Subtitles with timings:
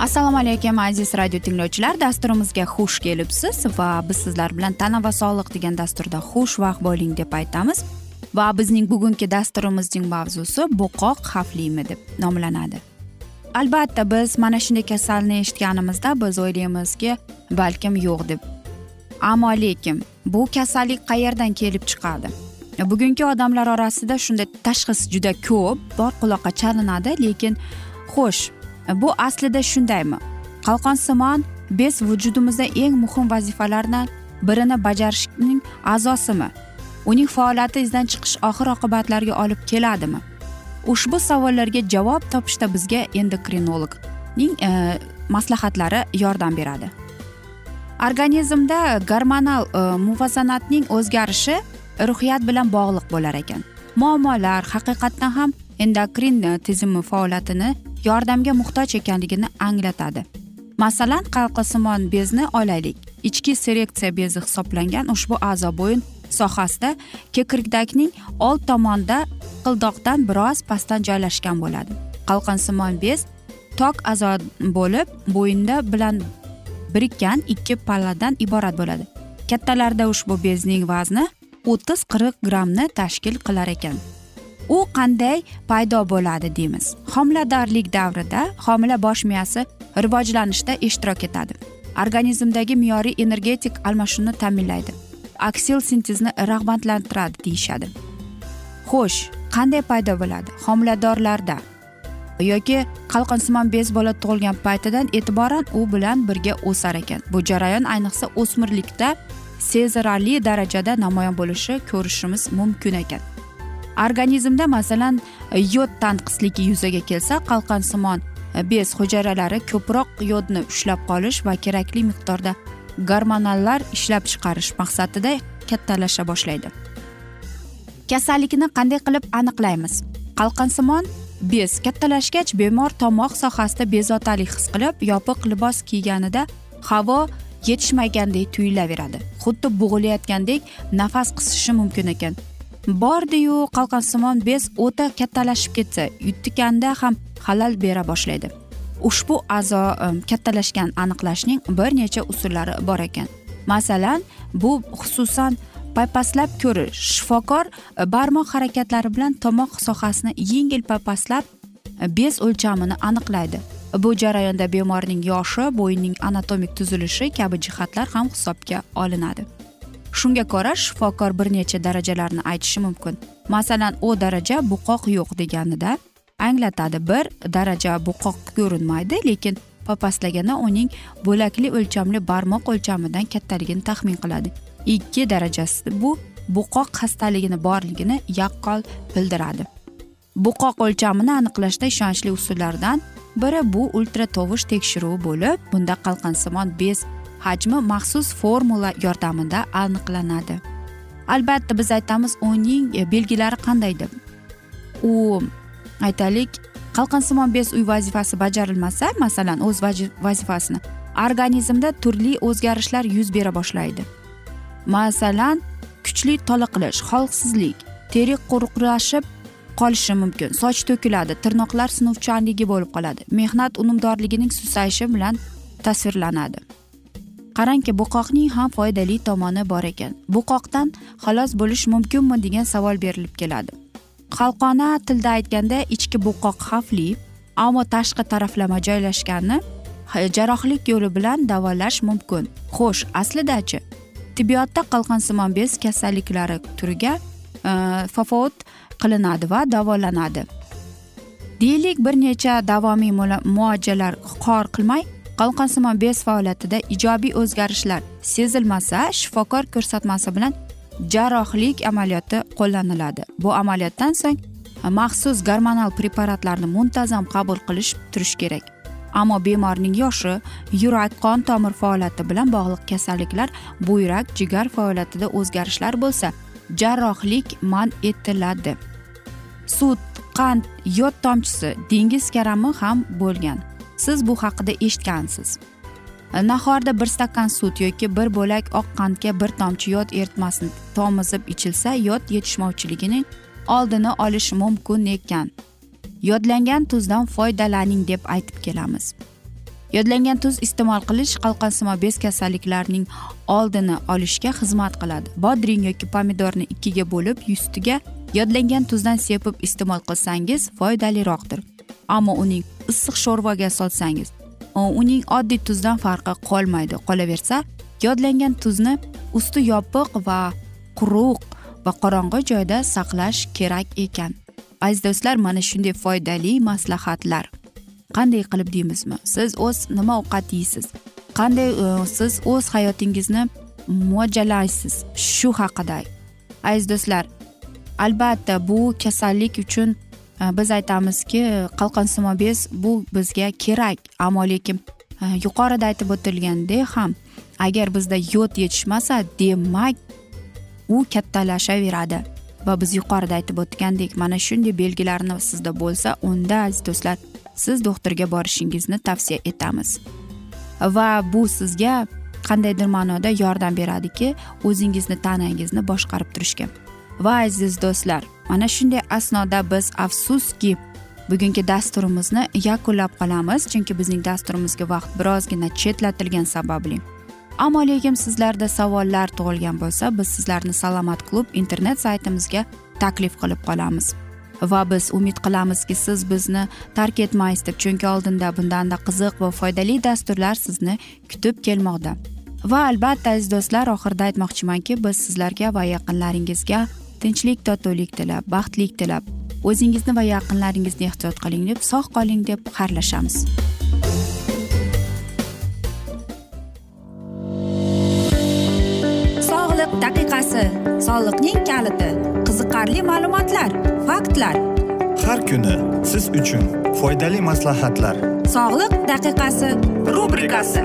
[0.00, 2.00] assalomu alaykum aziz radio tinglovchilar.
[2.00, 7.32] Dasturimizga xush kelibsiz va biz sizlar bilan tana va sog'liq degan dasturda xushvaqt bo'ling deb
[7.32, 7.82] aytamiz.
[8.34, 12.80] Va bizning bugungi dasturimizning mavzusi bo'qoq xavflimi deb nomlanadi.
[13.54, 17.16] Albatta biz mana shunday kasalni eshitganimizda biz o'ylaymizki
[17.60, 18.40] balkim yo'q deb.
[19.20, 22.28] Ammo lekin bu kasallik qayerdan kelib chiqadi?
[22.90, 27.54] Bugungi odamlar orasida shunday tashxis juda ko'p bor quloqqa chalinadi lekin
[28.14, 28.42] xo'sh
[28.94, 30.18] bu aslida shundaymi?
[30.66, 34.08] Qalqonsimon bez vujudimizda eng muhim vazifalardan
[34.42, 36.50] birini bajarishning a'zosimi?
[37.06, 40.20] Uning faoliyati izdan chiqish oxir oqibatlarga olib keladimi?
[40.86, 44.70] Ushbu savollarga javob topishda bizga endokrinologning e,
[45.28, 46.90] maslahatlari yordam beradi.
[48.08, 51.56] Organizmda gormonal e, muvozanatning o'zgarishi
[52.08, 53.64] ruhiyat bilan bog'liq bo'lar ekan.
[53.96, 57.74] Muammolar haqiqatdan ham endokrin tizimi faoliyatini
[58.04, 60.24] yordamga muhtoj ekanligini anglatadi.
[60.78, 62.96] Masalan qalqasimon bezni olaylik.
[63.22, 66.90] Ichki seleksiya bezi hisoblangan ushbu a'zo bo'yin sohasida
[67.32, 69.18] kekirdakning old tomonida
[69.64, 71.92] qildoqdan biroz pastdan joylashgan bo'ladi.
[72.28, 73.26] Qalqonsimon bez
[73.76, 74.32] tok a'zo
[74.76, 76.22] bo'lib bo'yinda bilan
[76.94, 79.04] birikkan ikki palladan iborat bo'ladi.
[79.50, 81.26] Kattalarda ushbu bezning vazni
[81.66, 83.96] o'ttiz qirq grammni tashkil qilar ekan.
[84.76, 86.94] U qanday paydo bo'ladi deymiz.
[87.14, 89.66] Homiladorlik davrida homila bosh miyasi
[90.04, 91.54] rivojlanishda ishtirok etadi.
[92.02, 94.92] Organizmdagi me'yoriy energetik almashinuvni ta'minlaydi.
[95.38, 97.86] Aksil sintezni rag'batlantiradi deyishadi.
[98.90, 99.18] Xo'sh
[99.54, 100.50] qanday paydo bo'ladi?
[100.66, 101.58] Homiladorlarda
[102.52, 102.78] yoki
[103.12, 107.20] qalqonsimon bez bola tug'ilgan paytidan e'tiboran u bilan birga o'sar ekan.
[107.32, 109.16] Bu jarayon ayniqsa o'smirlikda
[109.58, 113.20] sezilarli darajada namoyon bo'lishi ko'rishimiz mumkin ekan.
[114.06, 115.20] Organizmda masalan
[115.76, 118.20] yod tanqisligi yuzaga kelsa qalqonsimon
[118.54, 122.54] e, bez hujayralari ko'proq yodni ushlab qolish va kerakli miqdorda
[123.10, 125.32] gormonallar ishlab chiqarish maqsadida
[125.70, 126.68] kattalasha boshlaydi.
[128.10, 129.94] Kasallikni qanday qilib aniqlaymiz?
[130.40, 131.04] Qalqonsimon
[131.52, 136.46] bez kattalashgach bemor tomoq sohasida bezovtalik his qilib yopiq libos kiyganida
[136.90, 137.20] havo
[137.68, 139.18] yetishmagandek tuyulaveradi.
[139.42, 140.62] Xuddi bo'g'ilayotgandek
[141.00, 142.34] nafas qisishi mumkin ekan.
[142.86, 147.16] Bordiyu qalqonsimon bez o'ta kattalashib ketsa yutganda ham
[147.46, 148.50] xalal bera boshlaydi.
[149.02, 153.28] Ushbu a'zo e, kattalashgan aniqlashning bir necha usullari bor ekan.
[153.66, 154.22] Masalan
[154.54, 155.56] bu xususan
[155.94, 157.00] paypaslab ko'rish.
[157.14, 161.44] Shifokor e, barmoq harakatlari bilan tomoq sohasini yengil paypaslab
[162.02, 163.60] e, bez o'lchamini aniqlaydi.
[163.98, 169.59] Bu jarayonda bemorning yoshi bo'yinning anatomik tuzilishi kabi jihatlar ham hisobga olinadi.
[170.12, 173.18] Shunga ko'ra shifokor bir necha darajalarni aytishi mumkin.
[173.48, 175.98] Masalan u daraja buqoq yo'q deganida
[176.38, 176.98] anglatadi.
[177.10, 179.56] Bir daraja buqoq ko'rinmaydi lekin
[179.86, 180.88] papaslaganda uning
[181.26, 184.52] bo'lakli o'lchamli barmoq o'lchamidan kattaligini taxmin qiladi.
[184.86, 186.18] Ikki darajasi bu
[186.56, 188.80] buqoq xastaligini borligini yaqqol
[189.14, 189.64] bildiradi.
[190.44, 193.02] Buqoq o'lchamini aniqlashda ishonchli usullardan
[193.42, 196.98] biri bu ultratovush tekshiruvi bo'lib bunda qalqonsimon bez
[197.40, 200.60] hajmi maxsus formula yordamida aniqlanadi.
[201.28, 204.12] Albatta biz aytamiz uning e, belgilari qanday deb.
[205.02, 205.42] U
[206.00, 206.50] aytaylik
[206.96, 209.82] qalqonsimon bez uy vazifasi bajarilmasa masalan o'z
[210.22, 210.80] vazifasini
[211.26, 214.02] organizmda turli o'zgarishlar yuz bera boshlaydi.
[214.86, 215.62] Masalan
[216.04, 217.76] kuchli toliqilish holsizlik
[218.12, 219.24] teri quruqlashib
[219.80, 225.34] qolishi mumkin soch to'kiladi tirnoqlar sinuvchanligi bo'lib qoladi mehnat unumdorligining susayishi bilan
[225.86, 226.79] tasvirlanadi.
[227.60, 230.12] Qarangki buqoqning ham foydali tomoni bor ekan.
[230.34, 230.92] Buqoqdan
[231.24, 233.72] xalos bo'lish mumkinmi degan savol berilib keladi.
[234.38, 237.08] Xalqona tilda aytganda ichki buqoq xavfli
[237.64, 239.58] ammo tashqi taraflama joylashganini
[240.36, 242.48] jarrohlik yo'li bilan davolash mumkin.
[242.76, 243.80] Xo'sh aslidachi?
[244.36, 247.12] Tibbiyotda qalqonsimon bez kasalliklari turiga
[247.70, 247.72] e,
[249.02, 250.42] qilinadi va davolanadi.
[251.60, 253.12] Deylik bir necha davomiy
[253.56, 254.14] muolajalar
[254.44, 255.02] qor qilmay
[255.40, 260.54] qalqonsimon bez faoliyatida ijobiy o'zgarishlar sezilmasa shifokor ko'rsatmasi bilan
[261.14, 263.22] jarrohlik amaliyoti qo'llaniladi.
[263.42, 264.38] Bu amaliyotdan so'ng
[264.98, 268.64] maxsus gormonal preparatlarni muntazam qabul qilish turish kerak.
[269.20, 270.34] Ammo bemorning yoshi
[270.82, 273.48] yurak qon tomir faoliyati bilan bog'liq kasalliklar
[273.88, 276.32] buyrak jigar faoliyatida o'zgarishlar bo'lsa
[276.80, 278.76] jarrohlik man etiladi.
[279.66, 280.62] Sut qand
[280.98, 283.69] yod tomchisi dengiz karami ham bo'lgan.
[284.04, 285.58] Siz bu haqida eshitgansiz.
[286.32, 291.94] Nahorda bir stakan sut yoki bir bo'lak oq qandga bir tomchi yod eritmasini tomizib ichilsa
[291.94, 293.24] yod yetishmovchiligining
[293.66, 295.50] oldini olish mumkin ekan.
[296.22, 299.14] Yodlangan tuzdan foydalaning deb aytib kelamiz.
[299.92, 303.06] Yodlangan tuz iste'mol qilish qalqonsimon bez kasalliklarining
[303.48, 305.30] oldini olishga xizmat qiladi.
[305.36, 308.00] Bodring yoki pomidorni ikkiga bo'lib ustiga
[308.34, 311.60] yodlangan tuzdan sepib iste'mol qilsangiz foydaliroqdir.
[312.08, 314.30] Ammo uning issiq sho'rvaga solsangiz
[314.74, 316.96] uning oddiy tuzdan farqi qolmaydi.
[317.08, 317.64] Qolaversa
[318.02, 318.98] yodlangan tuzni
[319.34, 320.52] usti yopiq va
[320.98, 321.40] quruq
[321.84, 324.34] va qorong'i joyda saqlash kerak ekan.
[324.80, 327.50] Aziz do'stlar mana shunday foydali maslahatlar.
[328.16, 329.16] Qanday qilib deymizmi?
[329.24, 330.86] Siz o'z nima ovqat yeysiz?
[331.38, 333.48] Qanday e, siz o'z hayotingizni
[333.88, 336.02] mo'ljallaysiz shu haqida.
[336.62, 337.24] Aziz do'stlar
[337.98, 339.96] albatta bu kasallik uchun
[340.40, 343.98] Э, biz aytamizki э, qalqonsimon bez bu bizga kerak.
[344.18, 344.80] Ammo lekin
[345.20, 347.14] э, yuqorida aytib o'tilgandek ham
[347.58, 349.96] agar bizda yod yetishmasa demak
[350.88, 352.22] u kattalashaveradi
[352.66, 357.16] va biz yuqorida aytib o'tgandek mana shunday belgilarni sizda bo'lsa unda aziz do'stlar
[357.54, 359.98] siz doktorga borishingizni tavsiya etamiz.
[360.80, 362.06] Va bu sizga
[362.48, 364.34] qandaydir ma'noda yordam beradiki
[364.64, 366.66] o'zingizni tanangizni boshqarib turishga.
[367.20, 370.76] Va aziz do'stlar mana shunday asnoda biz afsuski
[371.30, 376.98] bugungi dasturimizni yakunlab qolamiz chunki bizning dasturimizga vaqt birozgina chetlatilgani sababli.
[377.58, 382.64] Ammo lekin sizlarda savollar tug'ilgan bo'lsa biz sizlarni salomat klub internet saytimizga
[383.00, 384.14] taklif qilib qolamiz.
[384.62, 390.02] Va biz umid qilamizki siz bizni tark etmaysiz deb chunki oldinda bundanda qiziq va foydali
[390.04, 390.98] dasturlar sizni
[391.30, 392.16] kutib kelmoqda.
[392.64, 396.80] Va albatta aziz do'stlar oxirida aytmoqchimanki biz sizlarga va yaqinlaringizga
[397.22, 399.24] tinchlik totuvlik tilab baxtlik tilab
[399.70, 403.36] o'zingizni va yaqinlaringizni ehtiyot qiling deb sog' qoling deb xayrlashamiz.
[410.00, 410.62] Daqiqasi
[411.06, 412.08] soliqning kaliti
[412.46, 413.70] qiziqarli ma'lumotlar
[414.08, 414.56] faktlar.
[415.24, 415.74] Har kuni
[416.10, 416.64] siz uchun
[417.00, 418.16] foydali maslahatlar.
[418.54, 419.70] Sog'liq daqiqasi
[420.16, 420.84] rubrikasi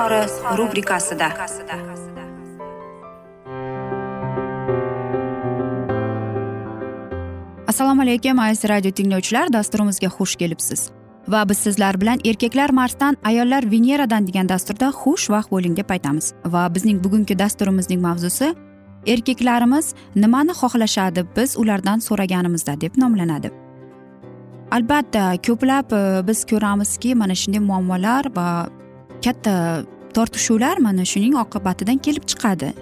[0.00, 1.28] izhori rubrikasida.
[7.66, 10.90] Assalomu alaykum aziz radio tinglovchilar dasturimizga xush kelibsiz.
[11.28, 16.32] Va biz sizlar bilan erkaklar marsdan ayollar veneradan degan dasturda xush vaqt bo'ling deb aytamiz
[16.44, 18.54] va bizning bugungi dasturimizning mavzusi
[19.06, 23.50] erkaklarimiz nimani xohlashadi biz ulardan so'raganimizda deb nomlanadi.
[24.70, 28.68] Albatta ko'plab e, biz ko'ramizki mana shunday muammolar va
[29.24, 29.84] katta
[30.14, 32.72] tortishuvlar mana shuning oqibatidan kelib chiqadi.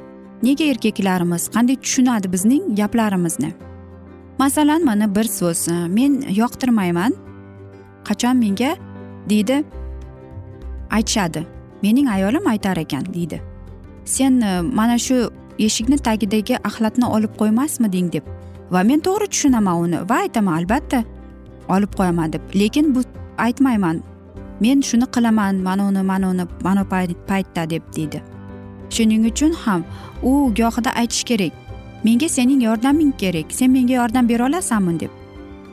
[0.42, 3.50] Nega erkaklarimiz qanday tushunadi bizning gaplarimizni
[4.38, 7.12] masalan mana bir so'z men yoqtirmayman
[8.04, 8.76] qachon menga?
[9.30, 9.64] deydi
[10.90, 11.46] aytishadi.
[11.82, 13.42] Mening ayolim aytar ekan deydi.
[14.04, 18.24] Sen e, mana shu eshikni tagidagi axlatni olib qo'ymasmiding deb?
[18.70, 21.04] Va men to'g'ri tushunaman uni va aytaman albatta
[21.68, 22.42] olib qo'yaman deb.
[22.54, 23.02] Lekin bu
[23.38, 24.02] aytmayman
[24.60, 26.84] men shuni qilaman mana uni mana uni mana
[27.28, 28.22] paytda deb deydi.
[28.90, 29.84] Shuning uchun ham
[30.22, 31.52] u gohida aytish kerak.
[32.04, 33.52] Menga sening yordaming kerak.
[33.52, 35.10] Sen menga yordam bera olasanmi deb.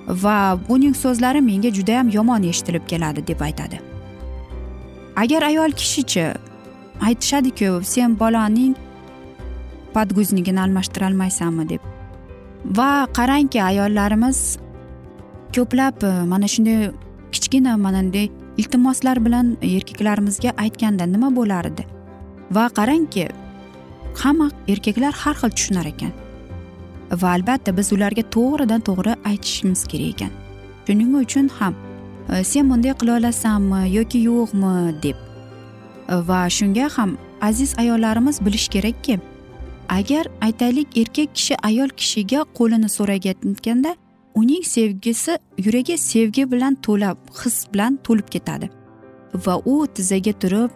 [0.08, 3.80] Va buning so'zlari menga judayam yomon eshitilib keladi deb aytadi.
[5.16, 6.26] Agar ayol kishichi
[7.02, 8.76] aytishadiku sen bolaning
[9.94, 11.82] подгузнигini almashtirolmaysanmi deb.
[12.78, 14.58] Va qarangki ayollarimiz
[15.56, 16.92] ko'plab mana shunday
[17.32, 21.86] kichkina mana bunday iltimoslar bilan erkaklarimizga aytganda nima bo'lar edi?
[22.52, 23.28] Va qarangki
[24.22, 26.14] hamma erkaklar har xil tushunar ekan.
[27.22, 30.32] Va albatta biz ularga to'g'ridan to'g'ri aytishimiz kerak ekan.
[30.88, 31.76] Shuning uchun ham
[32.30, 35.18] e, sen bunday qila olasanmi yoki yo'qmi deb.
[36.30, 39.20] Va shunga ham aziz ayollarimiz bilishi kerakki
[39.90, 43.96] agar aytaylik erkak kishi ayol kishiga qo'lini so'rayotganda
[44.36, 48.70] uning sevgisi yuragi sevgi bilan to'la his bilan to'lib ketadi.
[49.46, 50.72] Va u tizzaga turib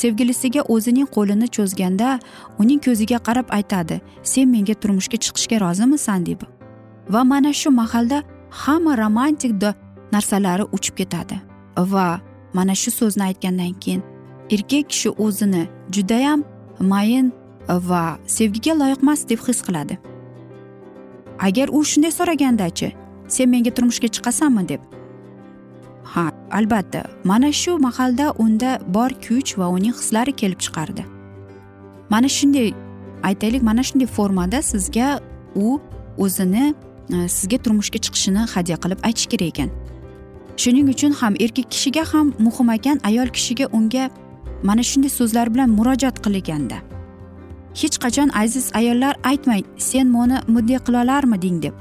[0.00, 2.18] sevgilisiga o'zining qo'lini cho'zganda
[2.58, 6.26] uning ko'ziga qarab aytadi sen menga turmushga chiqishga rozimisan?
[6.26, 6.40] deb.
[7.10, 9.52] Va mana shu mahalda hamma romantik
[10.12, 11.40] narsalari uchib ketadi.
[11.76, 12.20] Va
[12.54, 14.02] mana shu so'zni aytgandan keyin
[14.50, 16.44] erkak kishi o'zini judayam
[16.80, 17.32] mayin
[17.68, 19.98] va sevgiga loyiqmas deb his qiladi.
[21.38, 22.92] Agar u shunday so'ragandachi
[23.28, 24.80] sen menga turmushga chiqasanmi deb.
[26.04, 31.04] Ha albatta mana shu mahalda unda bor kuch va uning hislari kelib chiqardi.
[32.10, 32.72] Mana shunday
[33.22, 35.20] aytaylik mana shunday formada sizga
[35.54, 35.80] u
[36.18, 36.74] o'zini
[37.14, 39.70] e, sizga turmushga chiqishini hadya qilib aytish kerak ekan.
[40.62, 44.10] Shuning uchun ham erkak kishiga ham muhim ekan ayol kishiga unga
[44.62, 46.78] mana shunday so'zlar bilan murojaat qilganda.
[47.80, 51.74] Hech qachon aziz ayollar aytmang sen buni mudde qilolarmiding deb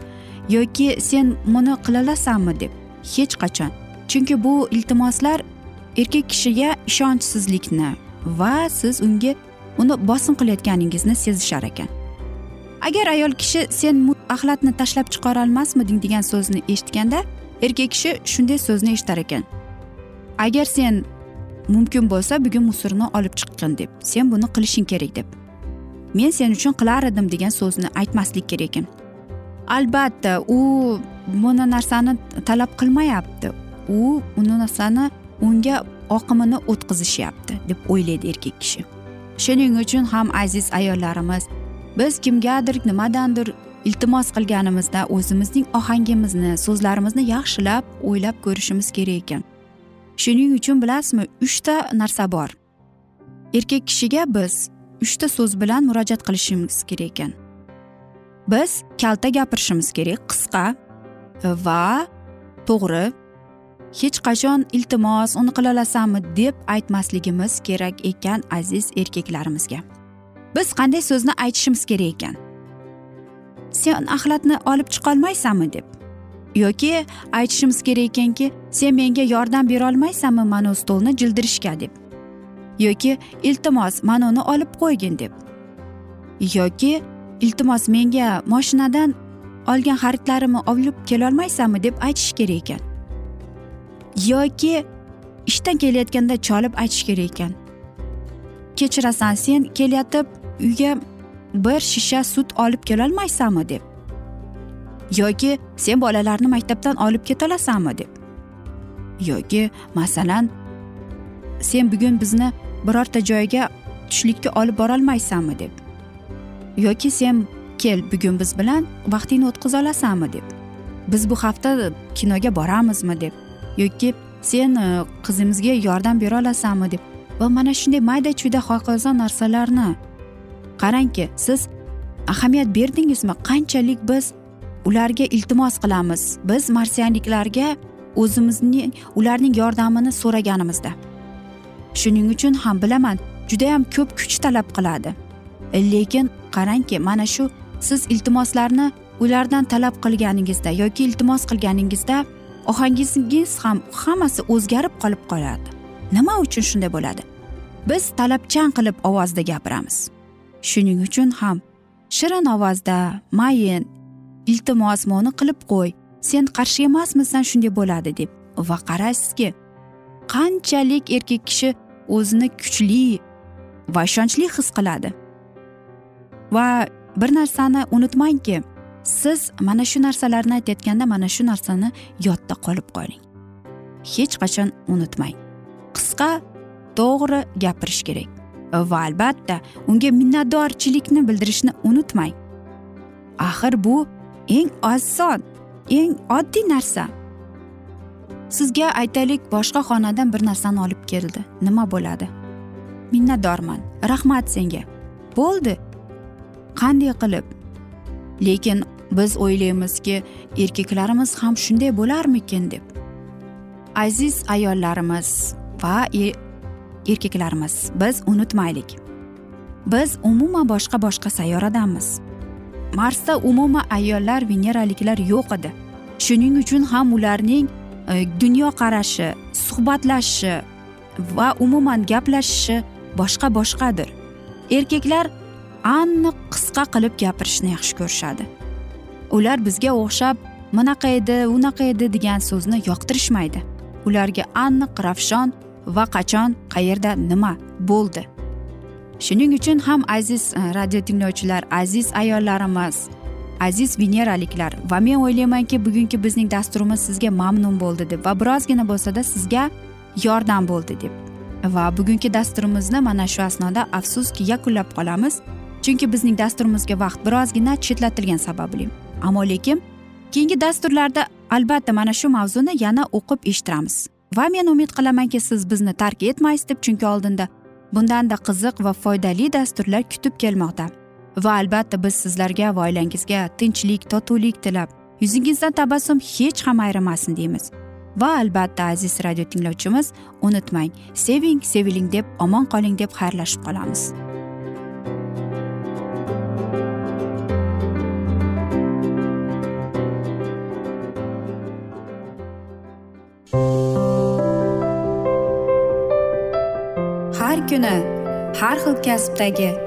[0.50, 2.72] yoki sen buni qilolasanmi deb.
[3.16, 3.72] Hech qachon.
[4.08, 5.42] Chunki bu iltimoslar
[5.98, 7.90] erkak kishiga ishonchsizlikni
[8.26, 9.36] va siz unga
[9.78, 11.88] uni bosim qilayotganingizni sezishar ekan.
[12.82, 17.24] Agar ayol kishi sen axlatni tashlab chiqara olmasmiding degan so'zni eshitganda
[17.62, 19.44] erkak kishi shunday so'zni eshitar ekan.
[20.38, 21.06] Agar sen
[21.68, 25.47] mumkin bo'lsa bugun musorni olib chiqqin deb sen buni qilishing kerak deb.
[26.14, 28.88] Men sen uchun qilar edim degan so'zni aytmaslik kerak ekan.
[29.68, 30.60] Albatta u
[31.28, 33.52] buni narsani talab qilmayapti.
[33.90, 35.10] U uni narsani
[35.42, 38.86] unga oqimini o'tkazishyapti deb o'ylaydi erkak kishi.
[39.38, 41.48] Shuning uchun ham aziz ayollarimiz
[41.98, 43.54] biz kimgadir nimadandir
[43.86, 49.44] iltimos qilganimizda o'zimizning ohangimizni so'zlarimizni yaxshilab o'ylab ko'rishimiz kerak ekan.
[50.18, 52.50] Shuning uchun bilasizmi uchta narsa bor.
[53.54, 54.70] Erkak kishiga biz
[55.02, 57.32] uchta so'z bilan murojaat qilishimiz kerak ekan.
[58.48, 60.76] Biz kalta gapirishimiz kerak qisqa
[61.44, 62.08] va
[62.68, 63.06] to'g'ri.
[64.02, 69.80] Hech qachon iltimos uni qila olasanmi deb aytmasligimiz kerak ekan aziz erkaklarimizga.
[70.56, 72.36] Biz qanday so'zni aytishimiz kerak ekan?
[73.72, 75.86] Sen axlatni olib chiqolmaysanmi deb?
[76.56, 81.92] Yoki aytishimiz kerak ekanki sen menga yordam berolmaysanmi mana stolni jildirishga deb?
[82.80, 85.32] Yoki iltimos mana uni olib qo'ygin deb.
[86.54, 87.02] Yoki
[87.42, 89.16] iltimos menga moshinadan
[89.68, 92.80] olgan xaridlarimni olib kelolmaysanmi deb aytish kerak ekan.
[94.28, 94.86] Yoki
[95.48, 97.52] ishdan kelayotganda cholib aytish kerak ekan.
[98.76, 100.26] Kechirasan sen kelayotib
[100.60, 100.98] uyga
[101.54, 103.82] bir shisha sut olib kelolmaysanmi deb.
[105.18, 108.08] Yoki sen bolalarni maktabdan olib ketolasanmi deb.
[109.26, 110.50] Yoki masalan
[111.62, 112.52] sen bugun bizni
[112.84, 113.70] birorta joyga
[114.10, 115.72] tushlikka olib borolmaysanmi deb.
[116.78, 120.44] Yoki sen kel bugun biz bilan vaqtingni o'tkaza olasanmi deb.
[121.08, 123.32] Biz bu hafta kinoga boramizmi deb.
[123.78, 127.00] Yoki sen e, qizimizga yordam bera olasanmi deb.
[127.40, 129.96] Va mana shunday mayda chuyda hokazo narsalarni
[130.82, 131.68] qarangki siz
[132.28, 133.34] ahamiyat berdingizmi?
[133.44, 134.34] Qanchalik biz
[134.86, 136.38] ularga iltimos qilamiz?
[136.44, 137.76] Biz marsianliklarga
[138.16, 140.92] o'zimizning ularning yordamini so'raganimizda.
[142.02, 143.18] Shuning uchun ham bilaman
[143.50, 145.10] judayam ko'p kuch talab qiladi.
[145.94, 146.26] Lekin
[146.56, 147.50] qarangki mana shu
[147.88, 152.26] siz iltimoslarni ulardan talab qilganingizda yoki iltimos qilganingizda
[152.72, 155.68] ohangingiz ham hammasi o'zgarib qolib qoladi.
[156.12, 157.22] Nima uchun shunday bo'ladi?
[157.90, 159.98] Biz talabchan qilib ovozda gapiramiz.
[160.70, 161.58] Shuning uchun ham
[162.18, 162.98] shirin ovozda
[163.32, 163.84] mayin
[164.52, 165.90] iltimos moni qilib qo'y
[166.30, 168.30] sen qarshi emasmisan shunday bo'ladi deb.
[168.70, 169.48] Va qaraysizki
[170.34, 171.70] qanchalik erkak kishi
[172.16, 173.20] o'zini kuchli
[173.96, 175.14] va ishonchli his qiladi.
[176.56, 176.88] Va
[177.22, 178.62] bir narsani unutmangki
[179.04, 181.92] siz mana shu narsalarni aytayotganda mana shu narsani
[182.28, 183.22] yodda qolib qoling
[184.16, 185.36] hech qachon unutmang.
[185.96, 186.30] Qisqa
[186.98, 188.30] to'g'ri gapirish kerak
[188.92, 192.34] va albatta unga minnatdorchilikni bildirishni unutmang.
[193.50, 193.96] Axir bu
[194.58, 195.44] eng oson
[196.00, 197.04] eng oddiy narsa.
[198.50, 201.46] Sizga aytaylik boshqa xonadan bir narsani olib keldi.
[201.62, 202.30] Nima bo'ladi?
[203.12, 203.80] Minnatdorman.
[204.10, 204.84] Rahmat senga.
[205.38, 205.78] Bo'ldi.
[206.80, 207.46] Qanday qilib?
[208.42, 210.24] Lekin biz o'ylaymizki
[210.58, 212.84] erkaklarimiz ham shunday bo'larmikin deb.
[213.96, 216.32] Aziz ayollarimiz va e,
[217.12, 218.98] erkaklarimiz biz unutmaylik.
[219.86, 222.20] Biz umuman boshqa boshqa sayyoradanmiz
[222.94, 225.72] marsda umuman ayollar veneraliklar yo'q edi.
[226.20, 227.68] Shuning uchun ham ularning
[228.08, 230.62] E, dunyoqarashi suhbatlashishi
[231.36, 232.84] va umuman gaplashishi
[233.20, 234.10] boshqa boshqadir.
[234.78, 235.26] Erkaklar
[235.84, 238.46] aniq qisqa qilib gapirishni yaxshi ko'rishadi.
[239.38, 240.38] Ular bizga o'xshab
[240.78, 243.60] bunaqa edi unaqa edi degan so'zni yoqtirishmaydi.
[244.08, 245.54] Ularga aniq ravshon
[245.96, 247.54] va qachon qayerda nima
[247.90, 248.24] bo'ldi.
[249.26, 252.98] Shuning uchun ham aziz e, radio tinglovchilar aziz ayollarimiz
[253.60, 259.24] aziz veneraliklar va men o'ylaymanki bugungi bizning dasturimiz sizga mamnun bo'ldi deb va birozgina bo'lsada
[259.24, 259.70] sizga
[260.24, 261.12] yordam bo'ldi deb.
[261.64, 265.42] Va bugungi dasturimizni mana shu asnoda afsuski yakunlab qolamiz
[265.82, 268.90] chunki bizning dasturimizga vaqt birozgina chetlatilgani sababli.
[269.22, 269.82] Ammo lekin
[270.32, 274.08] keyingi dasturlarda albatta mana shu mavzuni yana o'qib eshittiramiz.
[274.38, 277.48] Va men umid qilamanki siz bizni tark etmaysiz deb chunki oldinda
[277.94, 280.88] bundanda qiziq va foydali dasturlar kutib kelmoqda.
[281.44, 284.90] Va albatta biz sizlarga va oilangizga tinchlik totuvlik tilab.
[285.22, 287.72] Yuzingizdan tabassum hech ham ayrimasin deymiz.
[288.18, 294.14] Va albatta aziz radio tinglovchimiz unutmang seving seviling deb omon qoling deb xayrlashib qolamiz.
[307.40, 307.98] Har kuni
[308.60, 309.87] har xil kasbdagi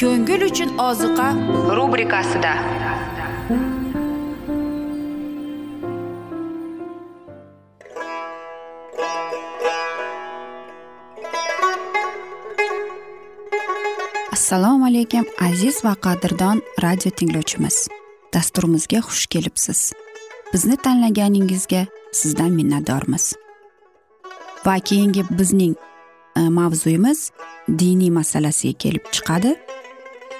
[0.00, 1.28] ko'ngil uchun ozuqa
[1.76, 2.52] rubrikasida.
[14.32, 17.88] Assalomu alaykum aziz va qadrdon radio tinglovchimiz.
[18.34, 19.92] Dasturimizga xush kelibsiz.
[20.52, 23.32] Bizni tanlaganingizga sizdan minnatdormiz.
[24.66, 25.74] Va keyingi bizning
[26.36, 27.30] e, mavzuyimiz
[27.68, 29.65] diniy masalasiga kelib chiqadi.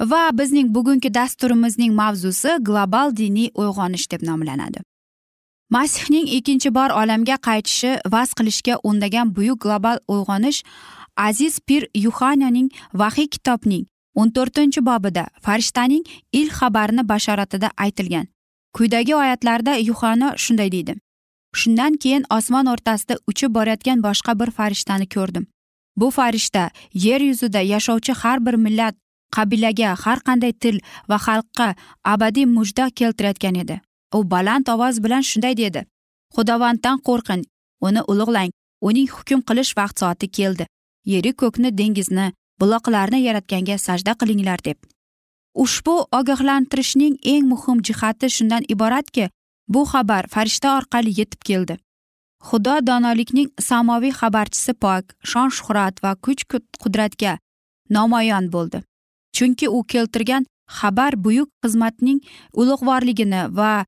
[0.00, 4.80] Va bizning bugungi dasturimizning mavzusi global diniy uyg'onish deb nomlanadi.
[5.70, 10.62] Masihning ikkinchi bor olamga qaytishi vaz qilishga undagan buyuk global uyg'onish
[11.16, 18.26] aziz pir yuxananing vahiy kitobning o'n to'rtinchi bobida farishtaning ilk xabarini bashoratida aytilgan.
[18.76, 20.94] Quyidagi oyatlarda yuxano shunday deydi.
[21.54, 25.46] Shundan keyin osmon o'rtasida uchib borayotgan boshqa bir farishtani ko'rdim.
[25.96, 28.94] Bu farishta yer yuzida yashovchi har bir millat
[29.36, 30.76] qabilaga har qanday til
[31.10, 31.68] va xalqqa
[32.12, 33.76] abadiy mujda keltirayotgan edi.
[34.16, 35.80] U baland ovoz bilan shunday dedi.
[36.34, 37.42] Xudovanddan qo'rqing
[37.86, 38.50] uni ulug'lang
[38.88, 40.64] uning hukm qilish vaqt soati keldi.
[41.12, 42.26] Yeri ko'kni dengizni
[42.60, 44.78] buloqlarni yaratganga sajda qilinglar deb.
[45.62, 49.28] Ushbu ogohlantirishning eng muhim jihati shundan iboratki
[49.68, 51.74] bu xabar farishta orqali yetib keldi.
[52.48, 56.42] Xudo donolikning samoviy xabarchisi pok shon shuhrat va kuch
[56.82, 57.36] qudratga
[57.96, 58.78] namoyon bo'ldi.
[59.36, 60.46] Chunki u keltirgan
[60.78, 62.20] xabar buyuk xizmatning
[62.60, 63.84] ulug'vorligini va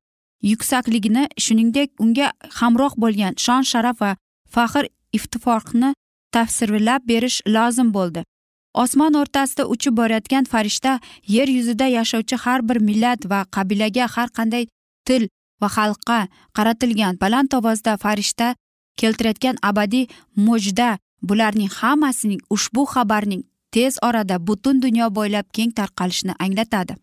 [0.50, 4.12] yuksakligini shuningdek unga hamroh bo'lgan shon sharaf va
[4.54, 4.84] faxr
[5.16, 5.90] iftifoqni
[6.34, 8.24] tafsirlab berish lozim bo'ldi.
[8.82, 10.92] Osmon o'rtasida uchib borayotgan farishta
[11.34, 14.64] yer yuzida yashovchi har bir millat va qabilaga har qanday
[15.06, 15.28] til
[15.60, 16.20] va xalqqa
[16.56, 18.48] qaratilgan baland ovozda farishta
[19.00, 20.06] keltirayotgan abadiy
[20.46, 20.90] mo'jda
[21.28, 23.42] bularning hammasining ushbu xabarning
[23.74, 26.94] tez orada butun dunyo bo'ylab keng tarqalishini anglatadi.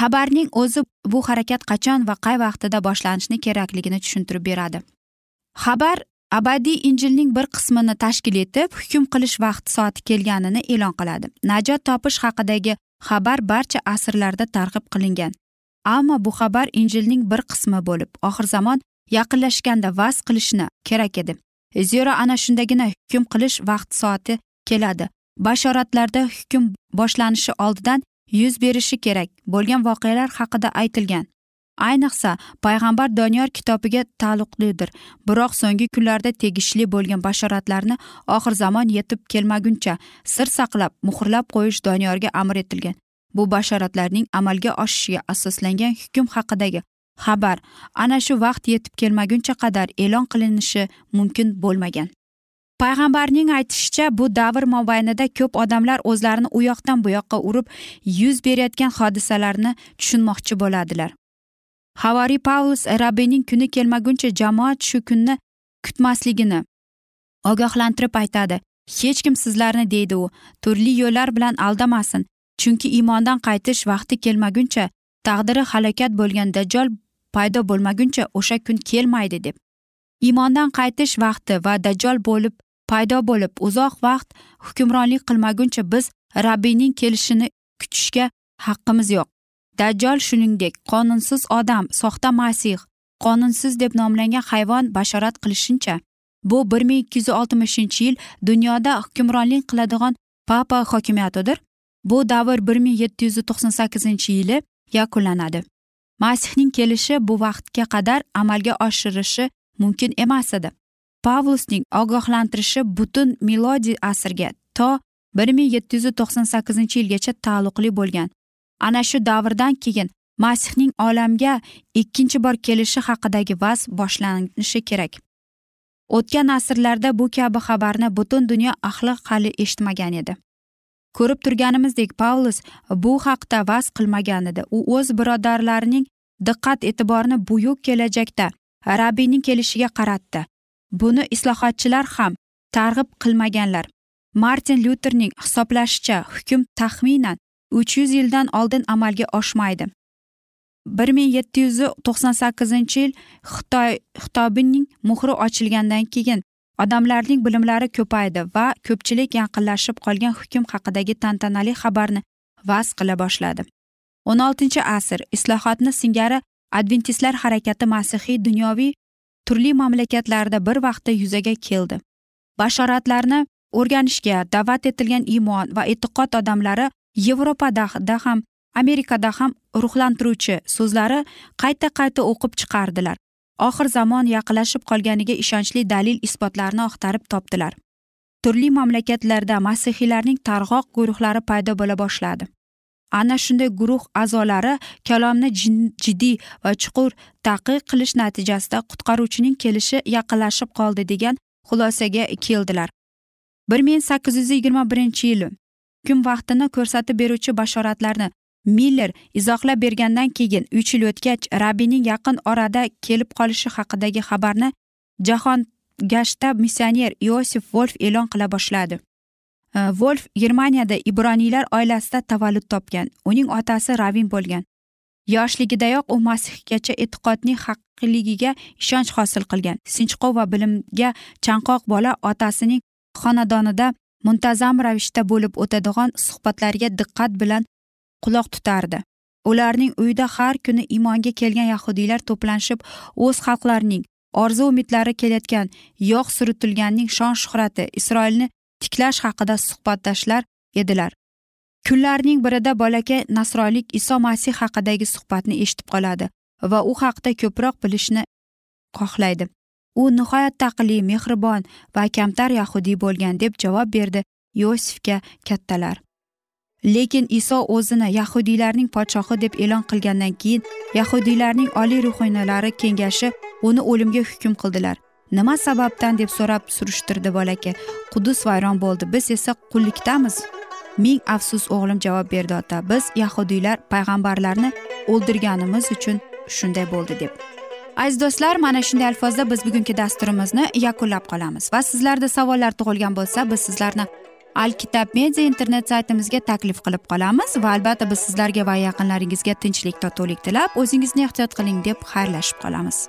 [0.00, 0.80] Xabarning o'zi
[1.12, 4.78] bu harakat qachon va qay vaqtida boshlanishi kerakligini tushuntirib beradi.
[5.64, 5.98] Xabar
[6.38, 11.26] abadiy injilning bir qismini tashkil etib hukm qilish vaqti soati kelganini e'lon qiladi.
[11.50, 12.76] Najot topish haqidagi
[13.08, 15.32] xabar barcha asrlarda targ'ib qilingan.
[15.84, 18.78] Ammo bu xabar injilning bir qismi bo'lib oxir zamon
[19.16, 21.32] yaqinlashganda vaz qilishni kerak edi.
[21.90, 25.08] Zero ana shundagina hukm qilish vaqti soati keladi.
[25.40, 31.26] Bashoratlarda hukm boshlanishi oldidan yuz berishi kerak bo'lgan voqealar haqida aytilgan.
[31.88, 34.88] Ayniqsa payg'ambar doniyor kitobiga taalluqlidir.
[35.28, 37.96] Biroq so'nggi kunlarda tegishli bo'lgan bashoratlarni
[38.36, 42.94] oxir zamon yetib kelmaguncha sir saqlab muhrlab qo'yish doniyorga amr etilgan.
[43.34, 46.80] Bu bashoratlarning amalga oshishiga asoslangan hukm haqidagi
[47.24, 47.58] xabar
[47.94, 52.08] ana shu vaqt yetib kelmaguncha qadar e'lon qilinishi mumkin bo'lmagan.
[52.80, 57.66] Payg'ambarning aytishicha bu davr mobaynida ko'p odamlar o'zlarini u yoqdan bu yoqqa urib
[58.20, 61.10] yuz berayotgan hodisalarni tushunmoqchi bo'ladilar.
[62.04, 65.38] Havariy pavlus rabbiyning kuni kelmaguncha jamoat shu kunni
[65.86, 66.60] kutmasligini
[67.50, 68.60] ogohlantirib aytadi.
[69.00, 70.30] Hech kim sizlarni deydi u
[70.62, 72.26] turli yo'llar bilan aldamasin
[72.60, 74.88] chunki iymondan qaytish vaqti kelmaguncha
[75.28, 76.88] taqdiri halokat bo'lgan dajjol
[77.34, 79.54] paydo bo'lmaguncha o'sha kun kelmaydi deb.
[80.20, 82.54] Iymondan qaytish vaqti va dajjol bo'lib
[82.90, 84.28] paydo bo'lib uzoq vaqt
[84.66, 86.04] hukmronlik qilmaguncha biz
[86.46, 87.46] rabbiyning kelishini
[87.80, 88.30] kutishga
[88.66, 89.28] haqqimiz yo'q.
[89.78, 92.78] Dajjol shuningdek qonunsiz odam soxta masih
[93.24, 95.94] qonunsiz deb nomlangan hayvon bashorat qilishincha
[96.44, 101.58] bu bir ming ikki yuz oltmishinchi yil dunyoda hukmronlik qiladigan papa hokimiyatidir.
[102.04, 105.62] Bu davr bir ming yetti yuz to'qson sakkizinchi yili yakunlanadi.
[106.18, 110.70] Masihning kelishi bu vaqtga qadar amalga oshirishi mumkin emas edi.
[111.26, 114.98] Pavlusning ogohlantirishi butun milodiy asrga to
[115.36, 118.28] bir ming yetti yuz to'qson sakkizinchi yilgacha taalluqli bo'lgan.
[118.86, 120.08] Ana shu davrdan keyin
[120.44, 121.60] masihning olamga
[122.00, 125.12] ikkinchi bor kelishi haqidagi vaz boshlanishi kerak.
[126.16, 130.36] O'tgan asrlarda bu kabi xabarni butun dunyo ahli hali eshitmagan edi.
[131.16, 132.58] Ko'rib turganimizdek pavlus
[133.04, 134.62] bu haqda vaz qilmagan edi.
[134.76, 136.06] U o'z birodarlarining
[136.46, 138.46] diqqat e'tiborini buyuk kelajakda
[139.00, 140.40] rabbiyning kelishiga qaratdi.
[140.92, 142.32] Buni islohotchilar ham
[142.72, 143.86] targ'ib qilmaganlar.
[144.34, 147.36] Martin lyuterning hisoblashicha hukm taxminan
[147.78, 149.86] uch yuz yildan oldin amalga oshmaydi.
[150.86, 153.12] bir ming yetti yuz to'qson sakkizinchi yil
[153.54, 156.42] xitoy xitobining muhri ochilgandan keyin
[156.84, 162.22] odamlarning bilimlari ko'paydi va ko'pchilik yaqinlashib qolgan hukm haqidagi tantanali xabarni
[162.70, 163.62] vaz qila boshladi.
[164.30, 166.38] O'n oltinchi asr islohotni singari
[166.78, 168.92] adventistlar harakati masihiy dunyoviy
[169.46, 172.00] turli mamlakatlarda bir vaqtda yuzaga keldi.
[172.58, 176.86] Bashoratlarni o'rganishga da'vat etilgan iymon va e'tiqod odamlari
[177.26, 177.88] yevropada
[178.24, 178.42] ham
[178.74, 181.20] amerikada ham ruhlantiruvchi so'zlari
[181.62, 183.16] qayta qayta o'qib chiqardilar.
[183.68, 187.72] Oxir zamon yaqinlashib qolganiga ishonchli dalil isbotlarni axtarib topdilar.
[188.44, 192.44] Turli mamlakatlarda masihiylarning targ'oq guruhlari paydo bo'la boshladi.
[193.10, 194.74] Ana shunday guruh a'zolari
[195.08, 195.48] kalomni
[196.04, 197.10] jiddiy va chuqur
[197.48, 201.34] taqiq qilish natijasida qutqaruvchining kelishi yaqinlashib qoldi degan
[201.68, 202.88] xulosaga keldilar.
[203.70, 205.48] bir ming sakkiz yuz yigirma birinchi yili
[206.06, 208.30] kun vaqtini ko'rsatib beruvchi bashoratlarni
[208.76, 214.68] miller izohlab bergandan keyin uch yil o'tgach rabbiyning yaqin orada kelib qolishi haqidagi xabarni
[215.28, 218.98] jahongashta missioner iosif volf e'lon qila boshladi.
[219.74, 223.08] Volf germaniyada ibroniylar oilasida tavallud topgan.
[223.24, 224.64] Uning otasi ravin bo'lgan.
[225.26, 229.78] Yoshligidayoq u masihgacha e'tiqodning haqligiga ishonch hosil qilgan.
[229.94, 231.14] Sinchqov va bilimga
[231.46, 232.80] chanqoq bola otasining
[233.22, 233.92] xonadonida
[234.24, 237.64] muntazam ravishda bo'lib o'tadigan suhbatlarga diqqat bilan
[238.24, 239.02] quloq tutardi.
[239.50, 242.80] Ularning uyida har kuni iymonga kelgan yahudiylar to'planishib
[243.16, 244.02] o'z xalqlarining
[244.42, 245.70] orzu umidlari kelayotgan
[246.12, 248.50] yog' suritilganning shon shuhrati isroilni
[248.82, 250.42] tiklash haqida suhbatlashlar
[250.74, 251.12] edilar.
[251.88, 256.28] Kunlarning birida bolakay nasroylik iso masih haqidagi suhbatni eshitib qoladi
[256.70, 258.22] va u haqida ko'proq bilishni
[258.98, 259.48] xohlaydi.
[259.96, 261.62] U nihoyat taqli mehribon
[261.96, 264.22] va kamtar yahudiy bo'lgan deb javob berdi
[264.62, 265.96] yosifga kattalar.
[266.84, 270.62] Lekin iso o'zini yahudiylarning podshohi deb e'lon qilgandan keyin
[270.94, 273.28] yahudiylarning oliy ruhoniyalari kengashi
[273.62, 274.96] uni o'limga hukm qildilar.
[275.32, 277.74] Nima sababdan deb so'rab surishtirdi bolakay
[278.12, 279.12] qudus vayron bo'ldi.
[279.12, 280.36] Biz esa qullikdamiz.
[280.98, 282.82] Ming afsus o'g'lim javob berdi ota.
[282.90, 284.72] Biz yahudiylar payg'ambarlarni
[285.12, 286.20] o'ldirganimiz uchun
[286.56, 287.32] shunday bo'ldi deb.
[287.96, 291.72] Aziz do'stlar mana shunday alfozda biz bugungi dasturimizni yakunlab qolamiz.
[291.72, 294.06] Va sizlarda savollar tug'ilgan bo'lsa biz sizlarni
[294.54, 300.44] alkitab media internet saytimizga taklif qilib qolamiz va albatta biz sizlarga va yaqinlaringizga tinchlik totuvlik
[300.44, 303.08] tilab o'zingizni ehtiyot qiling deb xayrlashib qolamiz.